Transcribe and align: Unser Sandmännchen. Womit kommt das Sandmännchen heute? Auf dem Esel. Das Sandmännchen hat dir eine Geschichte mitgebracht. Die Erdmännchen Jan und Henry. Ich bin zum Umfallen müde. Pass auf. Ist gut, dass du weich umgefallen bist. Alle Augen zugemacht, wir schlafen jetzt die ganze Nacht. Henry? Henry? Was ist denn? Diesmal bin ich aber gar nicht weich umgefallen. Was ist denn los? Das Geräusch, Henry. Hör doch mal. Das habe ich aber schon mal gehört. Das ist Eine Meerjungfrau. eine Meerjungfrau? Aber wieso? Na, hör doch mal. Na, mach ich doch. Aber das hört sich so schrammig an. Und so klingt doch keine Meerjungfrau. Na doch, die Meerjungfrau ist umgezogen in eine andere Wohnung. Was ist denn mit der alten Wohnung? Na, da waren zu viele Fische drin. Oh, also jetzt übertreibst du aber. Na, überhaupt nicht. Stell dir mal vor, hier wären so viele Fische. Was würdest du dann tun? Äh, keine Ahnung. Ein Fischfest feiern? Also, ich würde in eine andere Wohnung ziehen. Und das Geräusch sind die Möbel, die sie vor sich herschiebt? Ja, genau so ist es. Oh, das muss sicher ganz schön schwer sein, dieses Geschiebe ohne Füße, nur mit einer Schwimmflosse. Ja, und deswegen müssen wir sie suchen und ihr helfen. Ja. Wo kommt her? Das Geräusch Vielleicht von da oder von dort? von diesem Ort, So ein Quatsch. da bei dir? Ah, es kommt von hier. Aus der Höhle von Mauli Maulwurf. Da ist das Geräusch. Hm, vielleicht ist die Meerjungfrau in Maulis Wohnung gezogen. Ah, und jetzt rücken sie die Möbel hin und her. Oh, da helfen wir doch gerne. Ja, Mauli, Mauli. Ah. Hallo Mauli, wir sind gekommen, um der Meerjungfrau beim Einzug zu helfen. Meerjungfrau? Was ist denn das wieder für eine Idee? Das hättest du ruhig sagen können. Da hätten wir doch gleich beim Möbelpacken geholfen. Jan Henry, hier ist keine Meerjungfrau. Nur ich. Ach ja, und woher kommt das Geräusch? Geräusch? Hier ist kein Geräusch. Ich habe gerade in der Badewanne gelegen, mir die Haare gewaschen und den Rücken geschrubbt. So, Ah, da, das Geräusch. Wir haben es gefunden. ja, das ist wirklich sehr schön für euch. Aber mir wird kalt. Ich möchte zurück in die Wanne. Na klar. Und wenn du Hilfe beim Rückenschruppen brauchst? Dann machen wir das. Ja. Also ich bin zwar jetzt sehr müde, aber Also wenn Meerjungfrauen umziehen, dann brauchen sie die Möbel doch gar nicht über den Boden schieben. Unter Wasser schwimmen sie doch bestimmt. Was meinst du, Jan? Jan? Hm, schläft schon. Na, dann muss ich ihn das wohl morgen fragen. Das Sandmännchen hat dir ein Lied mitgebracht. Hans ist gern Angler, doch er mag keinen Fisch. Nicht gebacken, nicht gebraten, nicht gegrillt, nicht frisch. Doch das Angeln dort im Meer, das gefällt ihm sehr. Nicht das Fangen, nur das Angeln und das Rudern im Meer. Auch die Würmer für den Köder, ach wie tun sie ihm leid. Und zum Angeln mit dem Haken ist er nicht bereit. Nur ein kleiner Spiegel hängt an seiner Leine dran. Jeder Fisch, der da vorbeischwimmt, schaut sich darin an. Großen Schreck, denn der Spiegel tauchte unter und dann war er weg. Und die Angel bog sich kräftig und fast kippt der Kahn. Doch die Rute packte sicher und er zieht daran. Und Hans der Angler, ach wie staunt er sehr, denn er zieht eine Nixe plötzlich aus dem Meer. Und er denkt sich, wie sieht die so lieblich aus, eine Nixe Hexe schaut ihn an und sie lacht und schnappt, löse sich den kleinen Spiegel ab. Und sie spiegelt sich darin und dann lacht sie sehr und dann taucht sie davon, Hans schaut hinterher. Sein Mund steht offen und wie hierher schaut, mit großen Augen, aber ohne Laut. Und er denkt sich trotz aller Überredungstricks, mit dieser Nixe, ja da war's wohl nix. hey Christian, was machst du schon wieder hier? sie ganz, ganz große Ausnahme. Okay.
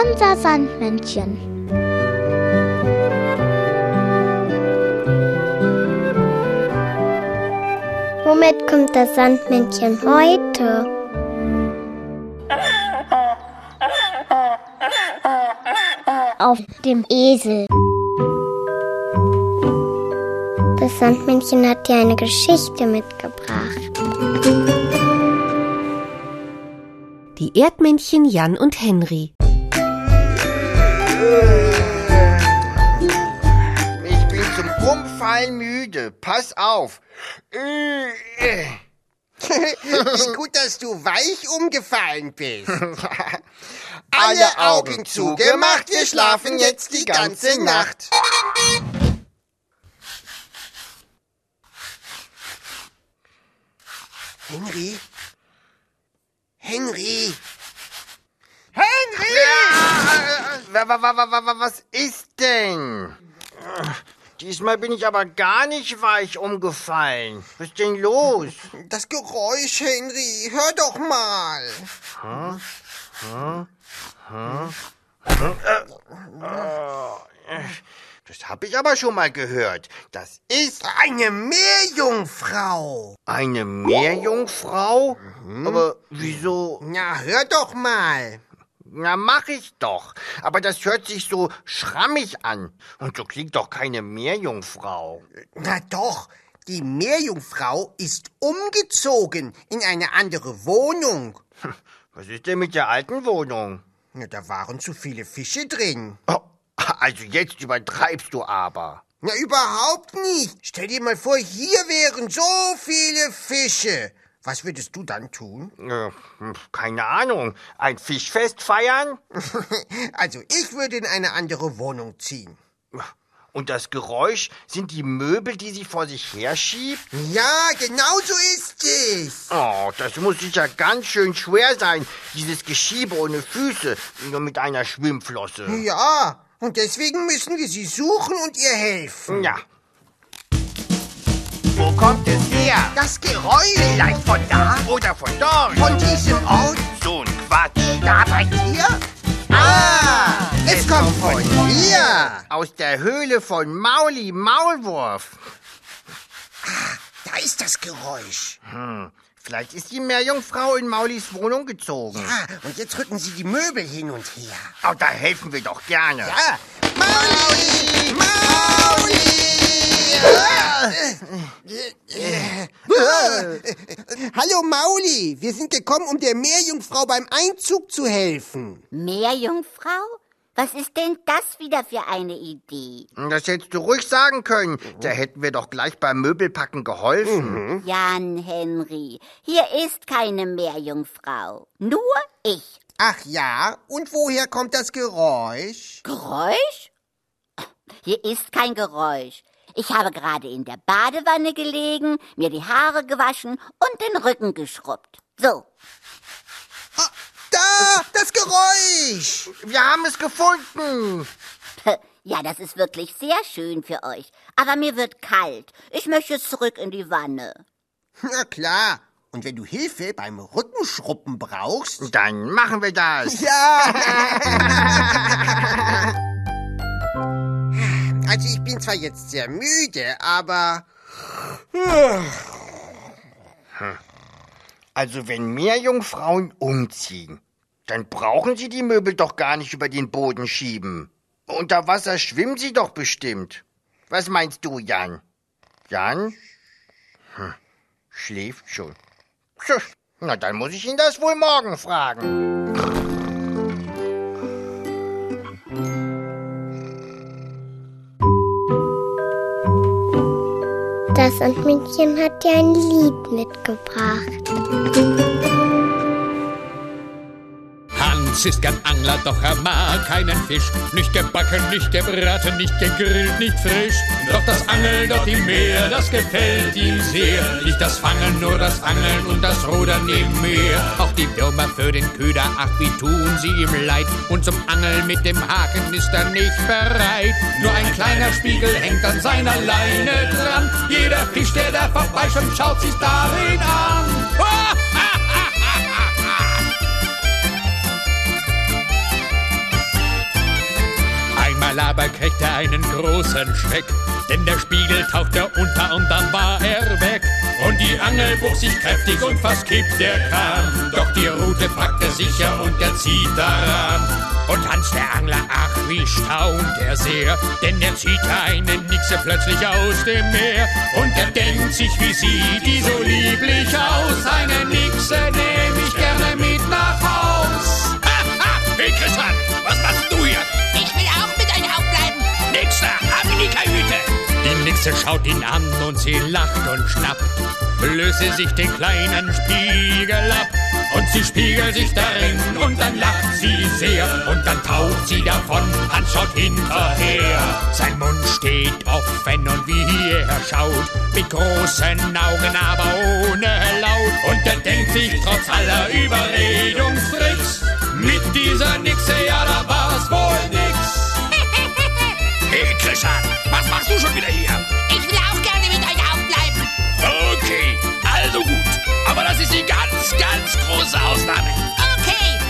Unser 0.00 0.36
Sandmännchen. 0.36 1.36
Womit 8.24 8.66
kommt 8.68 8.94
das 8.94 9.14
Sandmännchen 9.16 9.98
heute? 10.02 10.86
Auf 16.38 16.58
dem 16.84 17.04
Esel. 17.08 17.66
Das 20.78 20.96
Sandmännchen 21.00 21.68
hat 21.68 21.88
dir 21.88 21.96
eine 21.96 22.14
Geschichte 22.14 22.86
mitgebracht. 22.86 23.80
Die 27.38 27.58
Erdmännchen 27.58 28.26
Jan 28.26 28.56
und 28.56 28.80
Henry. 28.80 29.32
Ich 34.04 34.28
bin 34.28 34.44
zum 34.54 34.70
Umfallen 34.88 35.56
müde. 35.56 36.12
Pass 36.12 36.56
auf. 36.56 37.00
Ist 39.40 40.34
gut, 40.34 40.54
dass 40.54 40.78
du 40.78 41.04
weich 41.04 41.48
umgefallen 41.56 42.32
bist. 42.32 42.68
Alle 44.10 44.58
Augen 44.58 45.04
zugemacht, 45.04 45.90
wir 45.90 46.06
schlafen 46.06 46.58
jetzt 46.58 46.92
die 46.92 47.04
ganze 47.04 47.62
Nacht. 47.62 48.10
Henry? 54.48 54.98
Henry? 56.56 57.34
Was 60.72 61.84
ist 61.90 62.26
denn? 62.38 63.16
Diesmal 64.40 64.78
bin 64.78 64.92
ich 64.92 65.04
aber 65.06 65.24
gar 65.24 65.66
nicht 65.66 66.00
weich 66.00 66.38
umgefallen. 66.38 67.44
Was 67.58 67.68
ist 67.68 67.78
denn 67.78 67.96
los? 67.96 68.52
Das 68.88 69.08
Geräusch, 69.08 69.80
Henry. 69.80 70.50
Hör 70.52 70.72
doch 70.76 70.96
mal. 70.98 71.68
Das 78.26 78.48
habe 78.48 78.66
ich 78.66 78.78
aber 78.78 78.94
schon 78.96 79.14
mal 79.14 79.30
gehört. 79.32 79.88
Das 80.12 80.40
ist 80.48 80.84
Eine 80.98 81.30
Meerjungfrau. 81.30 83.16
eine 83.24 83.64
Meerjungfrau? 83.64 85.16
Aber 85.66 85.96
wieso? 86.10 86.78
Na, 86.82 87.18
hör 87.20 87.44
doch 87.46 87.72
mal. 87.74 88.40
Na, 88.90 89.16
mach 89.16 89.48
ich 89.48 89.74
doch. 89.78 90.14
Aber 90.42 90.60
das 90.60 90.84
hört 90.84 91.06
sich 91.06 91.26
so 91.26 91.50
schrammig 91.64 92.44
an. 92.44 92.72
Und 92.98 93.16
so 93.16 93.24
klingt 93.24 93.54
doch 93.56 93.70
keine 93.70 94.02
Meerjungfrau. 94.02 95.22
Na 95.54 95.80
doch, 95.90 96.28
die 96.68 96.82
Meerjungfrau 96.82 97.94
ist 97.98 98.30
umgezogen 98.38 99.52
in 99.68 99.82
eine 99.82 100.12
andere 100.14 100.64
Wohnung. 100.64 101.38
Was 102.14 102.28
ist 102.28 102.46
denn 102.46 102.58
mit 102.58 102.74
der 102.74 102.88
alten 102.88 103.24
Wohnung? 103.24 103.82
Na, 104.14 104.26
da 104.26 104.48
waren 104.48 104.80
zu 104.80 104.94
viele 104.94 105.24
Fische 105.24 105.66
drin. 105.66 106.18
Oh, 106.26 106.40
also 106.76 107.24
jetzt 107.24 107.60
übertreibst 107.60 108.32
du 108.32 108.42
aber. 108.44 109.02
Na, 109.20 109.34
überhaupt 109.36 110.14
nicht. 110.14 110.58
Stell 110.62 110.86
dir 110.86 111.02
mal 111.02 111.16
vor, 111.16 111.36
hier 111.36 111.78
wären 111.88 112.30
so 112.30 112.42
viele 112.78 113.32
Fische. 113.32 114.12
Was 114.44 114.64
würdest 114.64 114.94
du 114.94 115.02
dann 115.02 115.30
tun? 115.30 115.72
Äh, 115.78 116.10
keine 116.72 117.06
Ahnung. 117.06 117.54
Ein 117.76 117.98
Fischfest 117.98 118.62
feiern? 118.62 119.18
Also, 120.12 120.40
ich 120.40 120.72
würde 120.72 120.96
in 120.96 121.06
eine 121.06 121.32
andere 121.32 121.78
Wohnung 121.78 122.18
ziehen. 122.18 122.56
Und 123.52 123.70
das 123.70 123.90
Geräusch 123.90 124.50
sind 124.66 124.92
die 124.92 125.02
Möbel, 125.02 125.56
die 125.56 125.72
sie 125.72 125.84
vor 125.84 126.06
sich 126.06 126.32
herschiebt? 126.34 127.02
Ja, 127.32 127.70
genau 127.78 128.18
so 128.24 128.34
ist 128.54 128.84
es. 128.84 129.46
Oh, 129.50 129.90
das 129.98 130.16
muss 130.16 130.38
sicher 130.38 130.68
ganz 130.68 131.06
schön 131.06 131.34
schwer 131.34 131.76
sein, 131.76 132.06
dieses 132.34 132.64
Geschiebe 132.64 133.18
ohne 133.18 133.42
Füße, 133.42 133.96
nur 134.30 134.40
mit 134.40 134.58
einer 134.58 134.84
Schwimmflosse. 134.84 135.66
Ja, 135.82 136.44
und 136.60 136.76
deswegen 136.76 137.26
müssen 137.26 137.56
wir 137.56 137.68
sie 137.68 137.86
suchen 137.86 138.34
und 138.44 138.56
ihr 138.56 138.76
helfen. 138.76 139.42
Ja. 139.42 139.56
Wo 141.76 141.90
kommt 141.92 142.27
her? 142.68 142.92
Das 142.94 143.20
Geräusch 143.20 143.74
Vielleicht 143.76 144.22
von 144.26 144.40
da 144.48 144.76
oder 144.86 145.14
von 145.14 145.30
dort? 145.38 145.78
von 145.78 145.98
diesem 145.98 146.44
Ort, 146.46 146.76
So 147.02 147.20
ein 147.22 147.26
Quatsch. 147.48 148.02
da 148.02 148.24
bei 148.28 148.44
dir? 148.44 148.86
Ah, 149.50 150.50
es 150.66 150.86
kommt 150.86 151.16
von 151.20 151.40
hier. 151.68 152.44
Aus 152.48 152.74
der 152.74 152.98
Höhle 152.98 153.40
von 153.40 153.74
Mauli 153.74 154.32
Maulwurf. 154.32 155.30
Da 157.24 157.36
ist 157.38 157.60
das 157.60 157.80
Geräusch. 157.80 158.58
Hm, 158.70 159.10
vielleicht 159.42 159.72
ist 159.74 159.90
die 159.90 160.00
Meerjungfrau 160.00 160.76
in 160.76 160.86
Maulis 160.88 161.32
Wohnung 161.32 161.64
gezogen. 161.66 162.22
Ah, 162.28 162.46
und 162.64 162.76
jetzt 162.76 162.98
rücken 162.98 163.18
sie 163.18 163.30
die 163.32 163.44
Möbel 163.44 163.82
hin 163.86 164.10
und 164.10 164.24
her. 164.36 164.54
Oh, 164.88 164.94
da 164.98 165.06
helfen 165.06 165.52
wir 165.52 165.60
doch 165.62 165.80
gerne. 165.86 166.22
Ja, 166.22 166.58
Mauli, 166.96 168.12
Mauli. 168.12 169.14
Ah. 170.22 170.57
Hallo 174.34 174.62
Mauli, 174.62 175.36
wir 175.40 175.52
sind 175.52 175.70
gekommen, 175.70 176.06
um 176.08 176.20
der 176.20 176.36
Meerjungfrau 176.36 177.04
beim 177.06 177.26
Einzug 177.30 177.90
zu 177.90 178.06
helfen. 178.06 178.84
Meerjungfrau? 178.90 179.90
Was 180.54 180.74
ist 180.74 180.96
denn 180.96 181.18
das 181.24 181.58
wieder 181.58 181.84
für 181.84 182.06
eine 182.08 182.36
Idee? 182.36 183.06
Das 183.30 183.46
hättest 183.46 183.74
du 183.74 183.78
ruhig 183.78 184.06
sagen 184.06 184.44
können. 184.44 184.78
Da 185.00 185.08
hätten 185.08 185.42
wir 185.42 185.50
doch 185.52 185.70
gleich 185.70 185.98
beim 185.98 186.20
Möbelpacken 186.20 186.84
geholfen. 186.84 187.82
Jan 187.84 188.38
Henry, 188.38 189.18
hier 189.42 189.64
ist 189.84 190.06
keine 190.06 190.46
Meerjungfrau. 190.46 191.66
Nur 191.78 192.00
ich. 192.44 192.80
Ach 192.98 193.18
ja, 193.24 193.78
und 193.88 194.12
woher 194.12 194.46
kommt 194.48 194.74
das 194.74 194.92
Geräusch? 194.92 196.02
Geräusch? 196.02 196.92
Hier 198.04 198.24
ist 198.24 198.52
kein 198.52 198.74
Geräusch. 198.74 199.42
Ich 199.74 199.90
habe 199.90 200.10
gerade 200.10 200.48
in 200.48 200.64
der 200.64 200.76
Badewanne 200.86 201.52
gelegen, 201.54 202.18
mir 202.36 202.50
die 202.50 202.64
Haare 202.64 203.04
gewaschen 203.04 203.52
und 203.52 204.00
den 204.00 204.22
Rücken 204.22 204.54
geschrubbt. 204.54 205.18
So, 205.38 205.64
Ah, 206.96 207.08
da, 207.50 208.02
das 208.12 208.32
Geräusch. 208.32 209.50
Wir 209.62 209.80
haben 209.80 210.04
es 210.04 210.18
gefunden. 210.18 211.26
ja, 212.24 212.42
das 212.42 212.58
ist 212.58 212.76
wirklich 212.76 213.14
sehr 213.18 213.38
schön 213.44 213.82
für 213.84 214.02
euch. 214.02 214.30
Aber 214.56 214.74
mir 214.76 214.96
wird 214.96 215.22
kalt. 215.22 215.72
Ich 215.90 216.06
möchte 216.06 216.40
zurück 216.40 216.76
in 216.78 216.90
die 216.90 217.08
Wanne. 217.08 217.54
Na 218.22 218.44
klar. 218.44 219.00
Und 219.30 219.44
wenn 219.44 219.54
du 219.56 219.64
Hilfe 219.64 220.14
beim 220.14 220.40
Rückenschruppen 220.40 221.38
brauchst? 221.38 222.14
Dann 222.14 222.50
machen 222.50 222.82
wir 222.82 222.92
das. 222.92 223.40
Ja. 223.40 223.94
Also 228.28 228.46
ich 228.46 228.60
bin 228.62 228.78
zwar 228.78 228.94
jetzt 228.94 229.30
sehr 229.30 229.48
müde, 229.48 230.20
aber 230.20 230.84
Also 234.92 235.28
wenn 235.28 235.54
Meerjungfrauen 235.54 236.52
umziehen, 236.58 237.40
dann 237.86 238.08
brauchen 238.08 238.56
sie 238.56 238.68
die 238.68 238.82
Möbel 238.82 239.14
doch 239.14 239.36
gar 239.36 239.56
nicht 239.56 239.72
über 239.72 239.88
den 239.88 240.10
Boden 240.10 240.46
schieben. 240.46 241.10
Unter 241.46 241.86
Wasser 241.86 242.18
schwimmen 242.18 242.58
sie 242.58 242.72
doch 242.72 242.90
bestimmt. 242.90 243.64
Was 244.10 244.28
meinst 244.28 244.64
du, 244.64 244.78
Jan? 244.78 245.22
Jan? 245.88 246.34
Hm, 247.36 247.54
schläft 248.10 248.68
schon. 248.68 248.94
Na, 250.20 250.36
dann 250.36 250.56
muss 250.56 250.72
ich 250.72 250.84
ihn 250.84 250.96
das 250.96 251.20
wohl 251.20 251.36
morgen 251.36 251.78
fragen. 251.78 252.67
Das 261.38 261.54
Sandmännchen 261.54 262.16
hat 262.18 262.42
dir 262.42 262.50
ein 262.50 262.74
Lied 262.74 263.30
mitgebracht. 263.30 265.17
Hans 268.38 268.46
ist 268.46 268.62
gern 268.62 268.78
Angler, 268.84 269.18
doch 269.24 269.42
er 269.42 269.56
mag 269.56 270.06
keinen 270.06 270.36
Fisch. 270.46 270.70
Nicht 270.92 271.12
gebacken, 271.12 271.60
nicht 271.70 271.90
gebraten, 271.90 272.56
nicht 272.56 272.72
gegrillt, 272.78 273.36
nicht 273.40 273.58
frisch. 273.58 273.96
Doch 274.30 274.44
das 274.46 274.68
Angeln 274.68 275.08
dort 275.08 275.26
im 275.26 275.44
Meer, 275.44 275.88
das 275.90 276.08
gefällt 276.08 276.76
ihm 276.76 277.00
sehr. 277.00 277.42
Nicht 277.64 277.80
das 277.80 277.98
Fangen, 277.98 278.38
nur 278.38 278.56
das 278.56 278.80
Angeln 278.84 279.26
und 279.26 279.42
das 279.42 279.66
Rudern 279.66 280.08
im 280.08 280.40
Meer. 280.40 280.80
Auch 280.98 281.10
die 281.14 281.26
Würmer 281.36 281.66
für 281.74 281.90
den 281.90 282.04
Köder, 282.12 282.44
ach 282.56 282.70
wie 282.78 282.90
tun 283.00 283.36
sie 283.42 283.48
ihm 283.48 283.86
leid. 283.86 284.06
Und 284.28 284.44
zum 284.44 284.54
Angeln 284.68 285.08
mit 285.08 285.24
dem 285.24 285.40
Haken 285.40 285.92
ist 285.92 286.08
er 286.12 286.30
nicht 286.30 286.56
bereit. 286.68 287.34
Nur 287.60 287.72
ein 287.72 287.92
kleiner 287.92 288.32
Spiegel 288.32 288.72
hängt 288.72 289.04
an 289.04 289.20
seiner 289.20 289.56
Leine 289.62 290.30
dran. 290.30 290.70
Jeder 290.88 291.26
Fisch, 291.34 291.52
der 291.54 291.72
da 291.72 291.88
vorbeischwimmt, 291.88 292.56
schaut 292.56 292.80
sich 292.80 292.94
darin 293.00 293.58
an. 293.58 295.17
Großen 303.00 303.54
Schreck, 303.54 303.84
denn 304.28 304.44
der 304.44 304.58
Spiegel 304.58 305.06
tauchte 305.10 305.46
unter 305.46 305.94
und 305.94 306.08
dann 306.08 306.32
war 306.32 306.60
er 306.60 307.00
weg. 307.00 307.22
Und 307.66 307.78
die 307.78 307.98
Angel 308.00 308.36
bog 308.38 308.56
sich 308.56 308.74
kräftig 308.80 309.22
und 309.22 309.38
fast 309.38 309.66
kippt 309.66 309.98
der 309.98 310.18
Kahn. 310.30 310.92
Doch 310.94 311.12
die 311.12 311.26
Rute 311.26 311.68
packte 311.70 312.10
sicher 312.10 312.62
und 312.62 312.80
er 312.80 312.94
zieht 312.96 313.36
daran. 313.36 314.00
Und 314.48 314.68
Hans 314.68 314.90
der 314.92 315.14
Angler, 315.14 315.40
ach 315.48 315.88
wie 315.88 316.06
staunt 316.06 316.78
er 316.80 316.96
sehr, 316.96 317.36
denn 317.62 317.80
er 317.82 317.94
zieht 317.94 318.20
eine 318.46 318.78
Nixe 318.78 319.20
plötzlich 319.22 319.66
aus 319.66 320.04
dem 320.04 320.30
Meer. 320.30 320.66
Und 320.96 321.12
er 321.16 321.30
denkt 321.30 321.74
sich, 321.74 321.90
wie 322.00 322.12
sieht 322.12 322.66
die 322.66 322.80
so 322.80 323.02
lieblich 323.02 323.68
aus, 323.76 324.24
eine 324.26 324.64
Nixe 324.64 324.77
Hexe 334.88 335.04
schaut 335.04 335.26
ihn 335.26 335.42
an 335.44 335.62
und 335.86 335.98
sie 335.98 336.18
lacht 336.30 336.66
und 336.68 336.88
schnappt, 336.88 337.22
löse 337.82 338.32
sich 338.32 338.50
den 338.52 338.74
kleinen 338.76 339.32
Spiegel 339.32 340.32
ab. 340.32 340.48
Und 340.94 341.06
sie 341.10 341.22
spiegelt 341.22 341.74
sich 341.74 341.92
darin 341.92 342.38
und 342.56 342.78
dann 342.80 342.98
lacht 342.98 343.34
sie 343.34 343.68
sehr 343.76 344.06
und 344.30 344.46
dann 344.46 344.62
taucht 344.62 345.06
sie 345.06 345.22
davon, 345.22 345.62
Hans 345.90 346.12
schaut 346.12 346.32
hinterher. 346.34 347.60
Sein 347.72 347.98
Mund 347.98 348.18
steht 348.36 348.86
offen 348.86 349.46
und 349.46 349.66
wie 349.66 349.84
hierher 349.84 350.40
schaut, 350.48 351.14
mit 351.14 351.28
großen 351.28 352.16
Augen, 352.16 352.56
aber 352.56 352.94
ohne 353.30 353.60
Laut. 353.80 354.30
Und 354.30 354.46
er 354.46 354.56
denkt 354.60 354.92
sich 354.92 355.12
trotz 355.22 355.48
aller 355.50 355.88
Überredungstricks, 355.90 357.62
mit 357.96 358.22
dieser 358.34 358.78
Nixe, 358.78 359.14
ja 359.26 359.44
da 359.44 359.68
war's 359.68 360.10
wohl 360.10 360.48
nix. 360.50 361.20
hey 362.50 362.74
Christian, 362.80 363.12
was 363.50 363.68
machst 363.68 363.90
du 363.90 363.98
schon 363.98 364.14
wieder 364.14 364.28
hier? 364.28 364.77
sie 369.48 369.62
ganz, 369.62 370.14
ganz 370.16 370.56
große 370.66 371.00
Ausnahme. 371.00 371.48
Okay. 371.96 372.47